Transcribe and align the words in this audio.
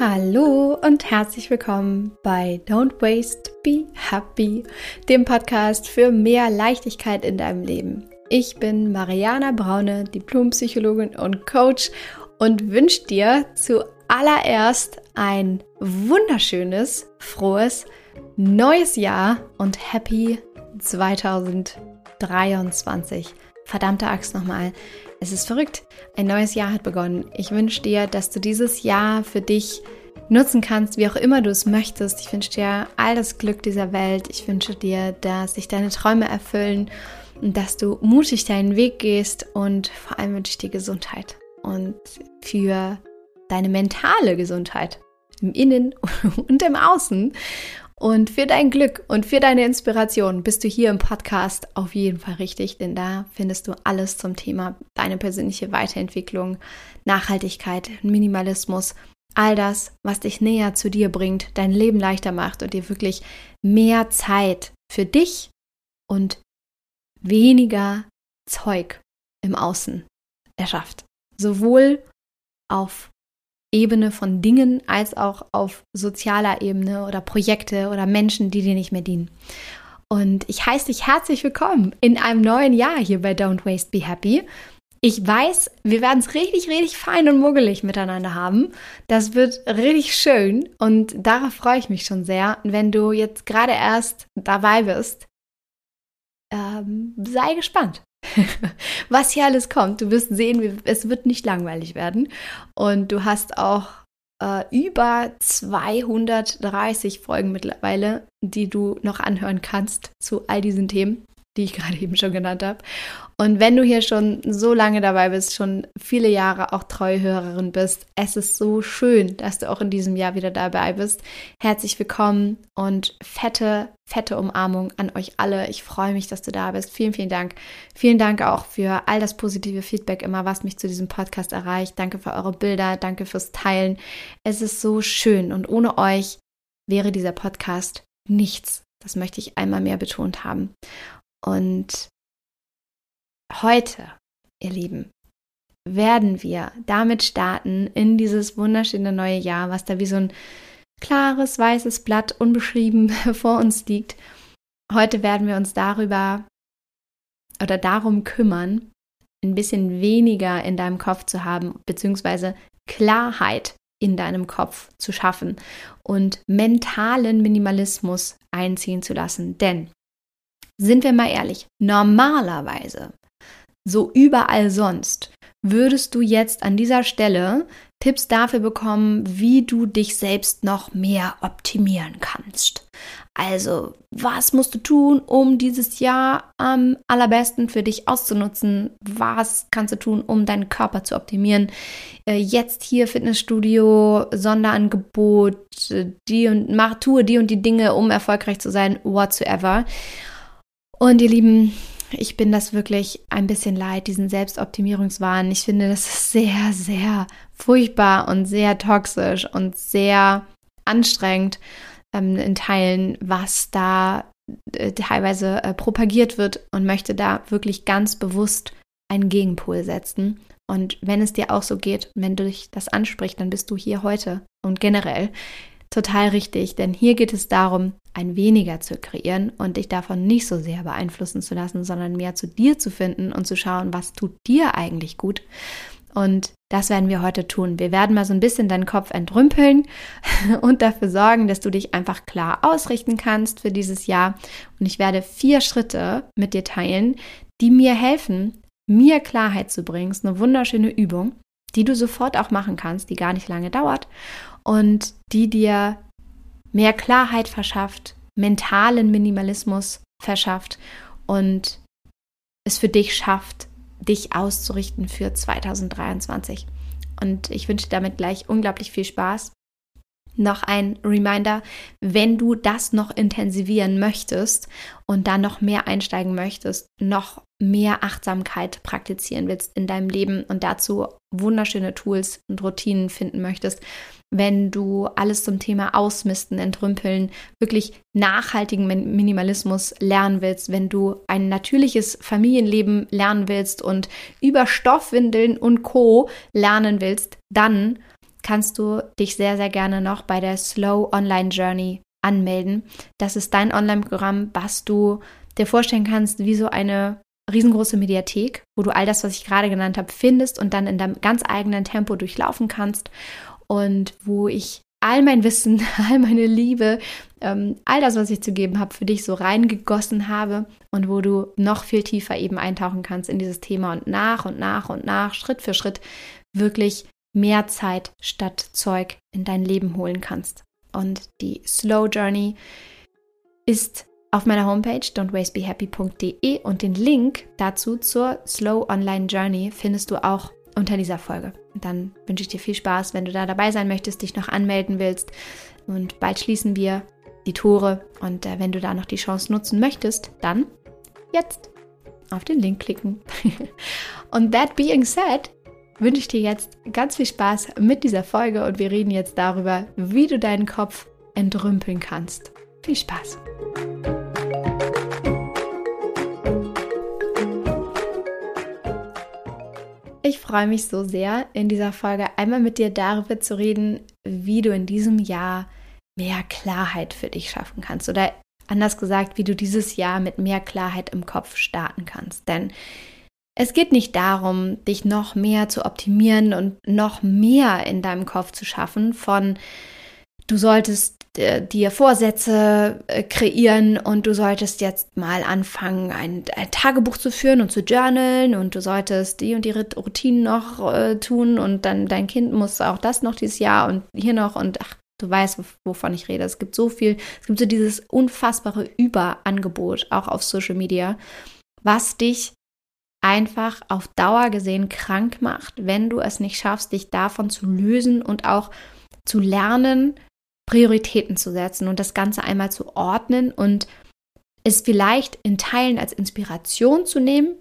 Hallo 0.00 0.76
und 0.82 1.08
herzlich 1.08 1.50
willkommen 1.50 2.18
bei 2.24 2.60
Don't 2.66 3.00
Waste, 3.00 3.52
Be 3.62 3.84
Happy, 3.94 4.64
dem 5.08 5.24
Podcast 5.24 5.86
für 5.86 6.10
mehr 6.10 6.50
Leichtigkeit 6.50 7.24
in 7.24 7.38
deinem 7.38 7.62
Leben. 7.62 8.10
Ich 8.28 8.56
bin 8.56 8.90
Mariana 8.90 9.52
Braune, 9.52 10.02
Diplompsychologin 10.02 11.14
und 11.14 11.46
Coach 11.46 11.92
und 12.40 12.72
wünsche 12.72 13.06
dir 13.06 13.46
zuallererst 13.54 15.00
ein 15.14 15.62
wunderschönes, 15.78 17.06
frohes 17.20 17.84
neues 18.36 18.96
Jahr 18.96 19.42
und 19.58 19.92
Happy 19.92 20.40
2023. 20.80 23.32
Verdammte 23.64 24.08
Axt 24.08 24.34
nochmal. 24.34 24.72
Es 25.24 25.32
ist 25.32 25.46
verrückt. 25.46 25.84
Ein 26.18 26.26
neues 26.26 26.54
Jahr 26.54 26.70
hat 26.70 26.82
begonnen. 26.82 27.30
Ich 27.34 27.50
wünsche 27.50 27.80
dir, 27.80 28.06
dass 28.06 28.28
du 28.28 28.40
dieses 28.40 28.82
Jahr 28.82 29.24
für 29.24 29.40
dich 29.40 29.80
nutzen 30.28 30.60
kannst, 30.60 30.98
wie 30.98 31.08
auch 31.08 31.16
immer 31.16 31.40
du 31.40 31.48
es 31.48 31.64
möchtest. 31.64 32.20
Ich 32.20 32.30
wünsche 32.30 32.50
dir 32.50 32.88
all 32.98 33.14
das 33.14 33.38
Glück 33.38 33.62
dieser 33.62 33.94
Welt. 33.94 34.28
Ich 34.28 34.46
wünsche 34.46 34.74
dir, 34.74 35.12
dass 35.12 35.54
sich 35.54 35.66
deine 35.66 35.88
Träume 35.88 36.28
erfüllen 36.28 36.90
und 37.40 37.56
dass 37.56 37.78
du 37.78 37.98
mutig 38.02 38.44
deinen 38.44 38.76
Weg 38.76 38.98
gehst 38.98 39.46
und 39.54 39.88
vor 39.88 40.18
allem 40.18 40.34
wünsche 40.34 40.50
ich 40.50 40.58
dir 40.58 40.68
Gesundheit 40.68 41.36
und 41.62 41.94
für 42.42 42.98
deine 43.48 43.70
mentale 43.70 44.36
Gesundheit 44.36 45.00
im 45.40 45.54
Innen 45.54 45.94
und 46.48 46.62
im 46.62 46.76
Außen 46.76 47.32
und 47.98 48.30
für 48.30 48.46
dein 48.46 48.70
Glück 48.70 49.04
und 49.08 49.24
für 49.24 49.40
deine 49.40 49.64
Inspiration 49.64 50.42
bist 50.42 50.64
du 50.64 50.68
hier 50.68 50.90
im 50.90 50.98
Podcast 50.98 51.68
auf 51.76 51.94
jeden 51.94 52.18
Fall 52.18 52.34
richtig, 52.34 52.78
denn 52.78 52.94
da 52.94 53.26
findest 53.32 53.68
du 53.68 53.74
alles 53.84 54.18
zum 54.18 54.36
Thema 54.36 54.76
deine 54.94 55.16
persönliche 55.16 55.70
Weiterentwicklung, 55.70 56.58
Nachhaltigkeit, 57.04 57.90
Minimalismus, 58.02 58.94
all 59.34 59.54
das, 59.54 59.92
was 60.02 60.20
dich 60.20 60.40
näher 60.40 60.74
zu 60.74 60.90
dir 60.90 61.08
bringt, 61.08 61.56
dein 61.56 61.70
Leben 61.70 61.98
leichter 62.00 62.32
macht 62.32 62.62
und 62.62 62.72
dir 62.72 62.88
wirklich 62.88 63.22
mehr 63.62 64.10
Zeit 64.10 64.72
für 64.92 65.06
dich 65.06 65.50
und 66.08 66.40
weniger 67.20 68.04
Zeug 68.48 69.00
im 69.44 69.54
Außen 69.54 70.04
erschafft. 70.56 71.04
Sowohl 71.36 72.02
auf 72.70 73.10
Ebene 73.74 74.12
von 74.12 74.40
Dingen 74.40 74.82
als 74.86 75.16
auch 75.16 75.46
auf 75.50 75.84
sozialer 75.92 76.62
Ebene 76.62 77.06
oder 77.06 77.20
Projekte 77.20 77.88
oder 77.88 78.06
Menschen, 78.06 78.50
die 78.50 78.62
dir 78.62 78.74
nicht 78.74 78.92
mehr 78.92 79.02
dienen. 79.02 79.30
Und 80.08 80.48
ich 80.48 80.64
heiße 80.64 80.86
dich 80.86 81.08
herzlich 81.08 81.42
willkommen 81.42 81.94
in 82.00 82.16
einem 82.16 82.40
neuen 82.40 82.72
Jahr 82.72 82.98
hier 82.98 83.20
bei 83.20 83.32
Don't 83.32 83.66
Waste 83.66 83.90
Be 83.90 84.06
Happy. 84.06 84.44
Ich 85.00 85.26
weiß, 85.26 85.72
wir 85.82 86.00
werden 86.00 86.20
es 86.20 86.34
richtig, 86.34 86.68
richtig 86.68 86.96
fein 86.96 87.28
und 87.28 87.40
muggelig 87.40 87.82
miteinander 87.82 88.32
haben. 88.32 88.72
Das 89.08 89.34
wird 89.34 89.60
richtig 89.66 90.14
schön 90.14 90.68
und 90.78 91.14
darauf 91.18 91.52
freue 91.52 91.78
ich 91.78 91.90
mich 91.90 92.06
schon 92.06 92.24
sehr. 92.24 92.58
Wenn 92.62 92.92
du 92.92 93.10
jetzt 93.10 93.44
gerade 93.44 93.72
erst 93.72 94.28
dabei 94.36 94.84
bist, 94.84 95.26
ähm, 96.52 97.14
sei 97.18 97.54
gespannt. 97.54 98.02
was 99.08 99.30
hier 99.30 99.44
alles 99.44 99.68
kommt. 99.68 100.00
Du 100.00 100.10
wirst 100.10 100.34
sehen, 100.34 100.80
es 100.84 101.08
wird 101.08 101.26
nicht 101.26 101.44
langweilig 101.46 101.94
werden. 101.94 102.28
Und 102.74 103.12
du 103.12 103.24
hast 103.24 103.58
auch 103.58 103.88
äh, 104.42 104.64
über 104.70 105.32
230 105.38 107.20
Folgen 107.20 107.52
mittlerweile, 107.52 108.26
die 108.42 108.68
du 108.68 108.98
noch 109.02 109.20
anhören 109.20 109.62
kannst 109.62 110.10
zu 110.20 110.46
all 110.48 110.60
diesen 110.60 110.88
Themen 110.88 111.24
die 111.56 111.64
ich 111.64 111.72
gerade 111.74 111.96
eben 111.98 112.16
schon 112.16 112.32
genannt 112.32 112.62
habe. 112.62 112.78
Und 113.36 113.58
wenn 113.58 113.76
du 113.76 113.82
hier 113.82 114.00
schon 114.00 114.42
so 114.46 114.74
lange 114.74 115.00
dabei 115.00 115.30
bist, 115.30 115.54
schon 115.54 115.86
viele 116.00 116.28
Jahre 116.28 116.72
auch 116.72 116.84
treue 116.84 117.20
Hörerin 117.20 117.72
bist, 117.72 118.06
es 118.14 118.36
ist 118.36 118.56
so 118.56 118.80
schön, 118.80 119.36
dass 119.36 119.58
du 119.58 119.70
auch 119.70 119.80
in 119.80 119.90
diesem 119.90 120.14
Jahr 120.14 120.34
wieder 120.36 120.50
dabei 120.52 120.92
bist. 120.92 121.22
Herzlich 121.60 121.98
willkommen 121.98 122.58
und 122.76 123.16
fette, 123.22 123.88
fette 124.08 124.38
Umarmung 124.38 124.92
an 124.98 125.10
euch 125.16 125.32
alle. 125.38 125.68
Ich 125.68 125.82
freue 125.82 126.12
mich, 126.12 126.28
dass 126.28 126.42
du 126.42 126.52
da 126.52 126.70
bist. 126.70 126.90
Vielen, 126.90 127.12
vielen 127.12 127.28
Dank. 127.28 127.56
Vielen 127.94 128.18
Dank 128.18 128.40
auch 128.42 128.66
für 128.66 129.02
all 129.06 129.18
das 129.18 129.36
positive 129.36 129.82
Feedback 129.82 130.22
immer, 130.22 130.44
was 130.44 130.62
mich 130.62 130.78
zu 130.78 130.86
diesem 130.86 131.08
Podcast 131.08 131.52
erreicht. 131.52 131.98
Danke 131.98 132.18
für 132.18 132.34
eure 132.34 132.52
Bilder. 132.52 132.96
Danke 132.96 133.26
fürs 133.26 133.50
Teilen. 133.50 133.98
Es 134.44 134.62
ist 134.62 134.80
so 134.80 135.00
schön 135.00 135.52
und 135.52 135.68
ohne 135.68 135.98
euch 135.98 136.38
wäre 136.88 137.10
dieser 137.10 137.32
Podcast 137.32 138.04
nichts. 138.28 138.82
Das 139.02 139.16
möchte 139.16 139.40
ich 139.40 139.58
einmal 139.58 139.80
mehr 139.80 139.96
betont 139.96 140.44
haben. 140.44 140.74
Und 141.44 142.08
heute, 143.62 144.10
ihr 144.62 144.70
Lieben, 144.70 145.10
werden 145.86 146.42
wir 146.42 146.72
damit 146.86 147.22
starten 147.22 147.88
in 147.88 148.16
dieses 148.16 148.56
wunderschöne 148.56 149.12
neue 149.12 149.36
Jahr, 149.36 149.68
was 149.68 149.84
da 149.84 149.98
wie 149.98 150.06
so 150.06 150.16
ein 150.16 150.32
klares 151.00 151.58
weißes 151.58 152.04
Blatt 152.04 152.32
unbeschrieben 152.32 153.08
vor 153.34 153.58
uns 153.58 153.84
liegt. 153.86 154.16
Heute 154.92 155.22
werden 155.22 155.46
wir 155.46 155.56
uns 155.56 155.74
darüber 155.74 156.46
oder 157.62 157.78
darum 157.78 158.24
kümmern, 158.24 158.90
ein 159.44 159.54
bisschen 159.54 160.00
weniger 160.00 160.64
in 160.64 160.76
deinem 160.76 160.98
Kopf 160.98 161.24
zu 161.24 161.44
haben, 161.44 161.80
beziehungsweise 161.86 162.54
Klarheit 162.88 163.74
in 164.02 164.16
deinem 164.16 164.46
Kopf 164.46 164.90
zu 164.98 165.12
schaffen 165.12 165.56
und 166.02 166.42
mentalen 166.48 167.42
Minimalismus 167.42 168.38
einziehen 168.50 169.02
zu 169.02 169.14
lassen. 169.14 169.56
Denn 169.58 169.90
sind 170.80 171.04
wir 171.04 171.12
mal 171.12 171.30
ehrlich, 171.30 171.66
normalerweise, 171.80 173.12
so 173.86 174.10
überall 174.12 174.70
sonst, 174.70 175.30
würdest 175.62 176.14
du 176.14 176.20
jetzt 176.20 176.62
an 176.62 176.76
dieser 176.76 177.02
Stelle 177.04 177.66
Tipps 178.04 178.28
dafür 178.28 178.60
bekommen, 178.60 179.24
wie 179.26 179.62
du 179.62 179.86
dich 179.86 180.18
selbst 180.18 180.62
noch 180.62 180.92
mehr 180.92 181.36
optimieren 181.40 182.16
kannst. 182.20 182.86
Also, 183.32 183.94
was 184.10 184.52
musst 184.52 184.74
du 184.74 184.78
tun, 184.78 185.20
um 185.20 185.56
dieses 185.56 186.00
Jahr 186.00 186.52
am 186.58 186.98
allerbesten 187.08 187.70
für 187.70 187.82
dich 187.82 188.06
auszunutzen? 188.06 188.90
Was 189.00 189.68
kannst 189.70 189.92
du 189.92 189.98
tun, 189.98 190.20
um 190.20 190.44
deinen 190.44 190.68
Körper 190.68 191.02
zu 191.02 191.16
optimieren? 191.16 191.72
Äh, 192.28 192.36
jetzt 192.36 192.82
hier 192.82 193.08
Fitnessstudio, 193.08 194.26
Sonderangebot, 194.34 195.56
die 196.28 196.48
und 196.48 196.68
mach, 196.76 196.96
tue 196.96 197.24
die 197.24 197.38
und 197.38 197.46
die 197.46 197.62
Dinge, 197.62 197.94
um 197.94 198.10
erfolgreich 198.10 198.60
zu 198.60 198.70
sein, 198.70 199.00
whatsoever. 199.02 199.86
Und 200.98 201.20
ihr 201.20 201.28
Lieben, 201.28 201.72
ich 202.10 202.36
bin 202.36 202.52
das 202.52 202.72
wirklich 202.72 203.20
ein 203.30 203.46
bisschen 203.46 203.76
leid, 203.76 204.06
diesen 204.06 204.28
Selbstoptimierungswahn. 204.28 205.50
Ich 205.50 205.62
finde, 205.62 205.88
das 205.88 206.06
ist 206.06 206.32
sehr, 206.32 206.72
sehr 206.72 207.26
furchtbar 207.52 208.28
und 208.28 208.46
sehr 208.46 208.78
toxisch 208.78 209.46
und 209.52 209.76
sehr 209.76 210.46
anstrengend 210.84 211.58
ähm, 212.14 212.36
in 212.36 212.54
Teilen, 212.54 213.18
was 213.20 213.70
da 213.70 214.24
äh, 214.72 214.92
teilweise 214.92 215.62
äh, 215.64 215.74
propagiert 215.74 216.38
wird 216.38 216.60
und 216.72 216.84
möchte 216.84 217.14
da 217.14 217.42
wirklich 217.48 217.84
ganz 217.84 218.16
bewusst 218.16 218.72
einen 219.10 219.28
Gegenpol 219.28 219.84
setzen. 219.84 220.40
Und 220.66 220.98
wenn 221.02 221.20
es 221.20 221.32
dir 221.32 221.50
auch 221.50 221.62
so 221.62 221.76
geht, 221.76 222.10
wenn 222.14 222.36
du 222.36 222.44
dich 222.44 222.70
das 222.70 222.88
ansprichst, 222.88 223.38
dann 223.38 223.50
bist 223.50 223.70
du 223.70 223.76
hier 223.76 224.02
heute 224.02 224.42
und 224.64 224.80
generell 224.80 225.30
total 225.94 226.28
richtig, 226.28 226.74
denn 226.74 226.92
hier 226.92 227.14
geht 227.14 227.32
es 227.32 227.48
darum, 227.48 227.92
ein 228.12 228.36
weniger 228.36 228.80
zu 228.80 228.96
kreieren 228.96 229.50
und 229.58 229.76
dich 229.76 229.88
davon 229.88 230.26
nicht 230.26 230.46
so 230.46 230.58
sehr 230.58 230.82
beeinflussen 230.82 231.42
zu 231.42 231.54
lassen, 231.54 231.84
sondern 231.84 232.16
mehr 232.16 232.34
zu 232.34 232.46
dir 232.46 232.78
zu 232.78 232.90
finden 232.90 233.32
und 233.32 233.46
zu 233.46 233.56
schauen, 233.56 233.92
was 233.92 234.12
tut 234.12 234.36
dir 234.46 234.76
eigentlich 234.76 235.16
gut. 235.16 235.42
Und 236.14 236.52
das 236.70 236.90
werden 236.90 237.08
wir 237.08 237.22
heute 237.22 237.48
tun. 237.48 237.78
Wir 237.78 237.90
werden 237.90 238.14
mal 238.14 238.24
so 238.24 238.32
ein 238.32 238.40
bisschen 238.40 238.68
deinen 238.68 238.86
Kopf 238.86 239.10
entrümpeln 239.10 239.86
und 240.60 240.80
dafür 240.80 241.08
sorgen, 241.08 241.48
dass 241.48 241.60
du 241.60 241.70
dich 241.70 241.92
einfach 241.92 242.24
klar 242.24 242.58
ausrichten 242.62 243.16
kannst 243.16 243.60
für 243.60 243.72
dieses 243.72 244.06
Jahr. 244.06 244.34
Und 244.78 244.86
ich 244.86 244.98
werde 244.98 245.22
vier 245.22 245.60
Schritte 245.60 246.24
mit 246.36 246.54
dir 246.54 246.64
teilen, 246.64 247.16
die 247.60 247.70
mir 247.70 247.94
helfen, 247.94 248.62
mir 248.88 249.20
Klarheit 249.20 249.70
zu 249.70 249.82
bringen. 249.82 250.12
Es 250.12 250.18
ist 250.18 250.26
eine 250.26 250.38
wunderschöne 250.38 250.90
Übung, 250.90 251.32
die 251.74 251.84
du 251.84 251.94
sofort 251.94 252.36
auch 252.36 252.50
machen 252.50 252.76
kannst, 252.76 253.10
die 253.10 253.16
gar 253.16 253.32
nicht 253.32 253.48
lange 253.48 253.70
dauert 253.70 254.08
und 254.62 255.14
die 255.32 255.48
dir 255.48 255.98
mehr 256.72 256.92
Klarheit 256.92 257.48
verschafft, 257.48 258.16
mentalen 258.36 259.10
Minimalismus 259.10 260.02
verschafft 260.22 260.78
und 261.26 261.80
es 262.66 262.78
für 262.78 262.88
dich 262.88 263.14
schafft, 263.14 263.68
dich 264.00 264.34
auszurichten 264.34 265.08
für 265.08 265.32
2023. 265.32 266.66
Und 267.20 267.50
ich 267.50 267.68
wünsche 267.68 267.86
dir 267.86 267.90
damit 267.90 268.16
gleich 268.16 268.48
unglaublich 268.48 268.90
viel 268.90 269.04
Spaß. 269.04 269.52
Noch 270.36 270.62
ein 270.62 270.98
Reminder, 271.04 271.62
wenn 272.00 272.38
du 272.38 272.54
das 272.54 272.92
noch 272.92 273.16
intensivieren 273.16 273.98
möchtest 273.98 274.68
und 275.06 275.26
da 275.26 275.38
noch 275.38 275.60
mehr 275.60 275.86
einsteigen 275.86 276.34
möchtest, 276.34 276.88
noch 277.00 277.42
mehr 277.62 278.02
Achtsamkeit 278.02 278.82
praktizieren 278.82 279.48
willst 279.48 279.76
in 279.76 279.86
deinem 279.86 280.08
Leben 280.08 280.44
und 280.44 280.64
dazu 280.64 281.06
wunderschöne 281.32 281.94
Tools 281.94 282.40
und 282.48 282.62
Routinen 282.62 283.10
finden 283.10 283.40
möchtest, 283.40 283.80
wenn 284.30 284.72
du 284.72 285.06
alles 285.06 285.44
zum 285.44 285.60
Thema 285.60 285.94
Ausmisten, 285.94 286.58
Entrümpeln, 286.58 287.30
wirklich 287.60 287.92
nachhaltigen 288.16 288.86
Minimalismus 288.86 289.94
lernen 290.00 290.40
willst, 290.40 290.72
wenn 290.72 290.88
du 290.88 291.22
ein 291.28 291.48
natürliches 291.48 292.18
Familienleben 292.20 293.06
lernen 293.10 293.48
willst 293.48 293.82
und 293.82 294.08
über 294.40 294.66
Stoffwindeln 294.66 295.56
und 295.56 295.82
Co. 295.82 296.28
lernen 296.52 297.00
willst, 297.00 297.38
dann 297.52 298.00
kannst 298.44 298.78
du 298.78 299.02
dich 299.18 299.34
sehr, 299.34 299.56
sehr 299.56 299.70
gerne 299.70 300.00
noch 300.00 300.22
bei 300.22 300.38
der 300.38 300.56
Slow 300.56 301.08
Online 301.12 301.48
Journey 301.48 302.02
anmelden. 302.22 302.84
Das 303.18 303.34
ist 303.34 303.52
dein 303.52 303.74
Online-Programm, 303.74 304.50
was 304.52 304.84
du 304.84 305.20
dir 305.58 305.66
vorstellen 305.66 306.04
kannst, 306.04 306.38
wie 306.38 306.54
so 306.54 306.68
eine 306.68 307.20
riesengroße 307.52 307.96
Mediathek, 307.96 308.62
wo 308.76 308.82
du 308.82 308.94
all 308.94 309.06
das, 309.06 309.24
was 309.24 309.32
ich 309.32 309.44
gerade 309.44 309.68
genannt 309.68 309.98
habe, 309.98 310.12
findest 310.12 310.58
und 310.58 310.72
dann 310.72 310.86
in 310.86 310.98
deinem 310.98 311.20
ganz 311.20 311.42
eigenen 311.46 311.84
Tempo 311.84 312.16
durchlaufen 312.16 312.68
kannst 312.68 313.10
und 313.66 314.14
wo 314.24 314.48
ich 314.48 314.80
all 315.00 315.22
mein 315.22 315.44
Wissen, 315.44 315.82
all 316.08 316.18
meine 316.18 316.46
Liebe, 316.46 316.98
ähm, 317.40 317.76
all 317.84 318.00
das, 318.00 318.16
was 318.16 318.30
ich 318.30 318.42
zu 318.42 318.52
geben 318.52 318.78
habe, 318.78 318.94
für 318.94 319.04
dich 319.04 319.24
so 319.24 319.34
reingegossen 319.34 320.28
habe 320.28 320.66
und 320.90 321.08
wo 321.08 321.20
du 321.20 321.52
noch 321.56 321.84
viel 321.84 322.02
tiefer 322.02 322.38
eben 322.38 322.58
eintauchen 322.58 323.02
kannst 323.02 323.28
in 323.28 323.38
dieses 323.38 323.60
Thema 323.60 323.92
und 323.92 324.06
nach 324.06 324.46
und 324.46 324.58
nach 324.58 324.88
und 324.88 325.04
nach, 325.04 325.34
Schritt 325.34 325.60
für 325.60 325.74
Schritt 325.74 326.00
wirklich 326.56 327.04
mehr 327.34 327.66
Zeit 327.66 328.12
statt 328.20 328.60
Zeug 328.72 329.18
in 329.30 329.44
dein 329.44 329.64
Leben 329.64 329.96
holen 329.96 330.20
kannst. 330.20 330.64
Und 330.92 331.28
die 331.40 331.60
Slow 331.66 332.08
Journey 332.08 332.54
ist 333.66 334.06
auf 334.30 334.46
meiner 334.46 334.66
Homepage 334.66 335.00
don'twastebehappy.de 335.00 336.62
und 336.62 336.82
den 336.82 336.94
Link 336.94 337.46
dazu 337.56 337.96
zur 337.96 338.40
Slow 338.46 338.86
Online 338.88 339.26
Journey 339.26 339.70
findest 339.70 340.10
du 340.10 340.22
auch 340.24 340.52
unter 340.76 340.96
dieser 340.96 341.18
Folge. 341.18 341.52
Dann 341.74 342.14
wünsche 342.26 342.42
ich 342.42 342.48
dir 342.48 342.58
viel 342.58 342.74
Spaß, 342.74 343.14
wenn 343.14 343.24
du 343.24 343.32
da 343.32 343.46
dabei 343.46 343.70
sein 343.70 343.88
möchtest, 343.88 344.22
dich 344.22 344.34
noch 344.34 344.48
anmelden 344.48 344.98
willst. 344.98 345.30
Und 345.86 346.18
bald 346.20 346.40
schließen 346.40 346.76
wir 346.76 347.02
die 347.46 347.52
Tore. 347.52 348.04
Und 348.20 348.46
äh, 348.46 348.58
wenn 348.58 348.72
du 348.72 348.80
da 348.80 348.94
noch 348.94 349.04
die 349.04 349.16
Chance 349.16 349.52
nutzen 349.52 349.80
möchtest, 349.80 350.30
dann 350.40 350.66
jetzt 351.32 351.70
auf 352.30 352.44
den 352.44 352.58
Link 352.58 352.80
klicken. 352.80 353.20
und 354.30 354.52
that 354.52 354.74
being 354.76 355.04
said, 355.04 355.50
wünsche 355.98 356.20
ich 356.20 356.28
dir 356.28 356.40
jetzt 356.40 356.78
ganz 356.92 357.16
viel 357.16 357.26
Spaß 357.26 357.74
mit 357.80 358.04
dieser 358.04 358.24
Folge 358.24 358.64
und 358.64 358.78
wir 358.78 358.90
reden 358.90 359.10
jetzt 359.10 359.38
darüber, 359.38 359.86
wie 359.96 360.26
du 360.26 360.38
deinen 360.38 360.66
Kopf 360.66 361.06
entrümpeln 361.34 362.00
kannst. 362.00 362.52
Viel 362.82 362.96
Spaß! 362.96 363.38
Ich 370.22 370.38
freue 370.38 370.66
mich 370.66 370.88
so 370.88 371.04
sehr, 371.04 371.46
in 371.52 371.68
dieser 371.68 371.92
Folge 371.92 372.26
einmal 372.36 372.60
mit 372.60 372.78
dir 372.78 372.90
darüber 372.90 373.40
zu 373.40 373.58
reden, 373.58 374.00
wie 374.26 374.62
du 374.62 374.74
in 374.74 374.86
diesem 374.86 375.18
Jahr 375.18 375.68
mehr 376.16 376.42
Klarheit 376.48 377.12
für 377.12 377.28
dich 377.28 377.50
schaffen 377.50 377.80
kannst. 377.80 378.08
Oder 378.08 378.32
anders 378.66 378.96
gesagt, 378.96 379.36
wie 379.36 379.44
du 379.44 379.54
dieses 379.54 379.96
Jahr 379.96 380.20
mit 380.20 380.38
mehr 380.38 380.60
Klarheit 380.60 381.10
im 381.10 381.26
Kopf 381.26 381.56
starten 381.56 382.04
kannst. 382.04 382.48
Denn 382.48 382.72
es 383.56 383.72
geht 383.72 383.92
nicht 383.92 384.16
darum, 384.16 384.84
dich 384.84 385.04
noch 385.04 385.34
mehr 385.34 385.68
zu 385.68 385.84
optimieren 385.84 386.54
und 386.54 386.76
noch 386.86 387.22
mehr 387.22 387.86
in 387.86 388.02
deinem 388.02 388.26
Kopf 388.26 388.52
zu 388.52 388.64
schaffen 388.64 389.12
von 389.12 389.58
du 390.46 390.56
solltest 390.56 391.24
äh, 391.38 391.66
dir 391.66 391.90
Vorsätze 391.90 393.00
äh, 393.06 393.22
kreieren 393.22 393.98
und 393.98 394.26
du 394.26 394.34
solltest 394.34 394.80
jetzt 394.80 395.16
mal 395.16 395.42
anfangen, 395.42 396.12
ein, 396.12 396.44
ein, 396.54 396.70
Tagebuch 396.70 397.16
zu 397.16 397.30
führen 397.30 397.60
und 397.60 397.72
zu 397.72 397.80
journalen 397.80 398.54
und 398.54 398.74
du 398.74 398.80
solltest 398.80 399.40
die 399.40 399.54
und 399.54 399.64
die 399.64 399.72
Routinen 399.72 400.42
noch 400.42 400.92
äh, 400.92 401.16
tun 401.16 401.58
und 401.58 401.84
dann 401.84 402.06
dein 402.06 402.26
Kind 402.26 402.52
muss 402.52 402.80
auch 402.80 402.98
das 402.98 403.22
noch 403.22 403.34
dieses 403.34 403.58
Jahr 403.58 403.88
und 403.88 404.04
hier 404.14 404.32
noch 404.32 404.56
und 404.56 404.80
ach, 404.80 404.96
du 405.20 405.28
weißt, 405.28 405.58
wovon 405.84 406.14
ich 406.14 406.28
rede. 406.28 406.44
Es 406.44 406.58
gibt 406.58 406.74
so 406.74 406.88
viel, 406.88 407.16
es 407.40 407.46
gibt 407.46 407.58
so 407.58 407.66
dieses 407.66 408.00
unfassbare 408.00 408.88
Überangebot 408.96 410.08
auch 410.10 410.28
auf 410.28 410.42
Social 410.42 410.74
Media, 410.74 411.18
was 411.82 412.16
dich 412.16 412.52
einfach 413.24 413.80
auf 413.88 414.06
Dauer 414.16 414.50
gesehen 414.50 414.90
krank 414.90 415.40
macht, 415.40 415.86
wenn 415.86 416.10
du 416.10 416.20
es 416.20 416.40
nicht 416.40 416.58
schaffst, 416.58 416.92
dich 416.92 417.08
davon 417.08 417.48
zu 417.48 417.64
lösen 417.64 418.20
und 418.20 418.44
auch 418.44 418.70
zu 419.24 419.40
lernen, 419.40 420.14
Prioritäten 420.68 421.38
zu 421.38 421.50
setzen 421.50 421.88
und 421.88 421.98
das 421.98 422.12
Ganze 422.12 422.44
einmal 422.44 422.70
zu 422.70 422.96
ordnen 422.96 423.50
und 423.50 423.86
es 424.62 424.82
vielleicht 424.82 425.38
in 425.42 425.56
Teilen 425.56 425.98
als 425.98 426.12
Inspiration 426.12 427.06
zu 427.06 427.18
nehmen, 427.18 427.56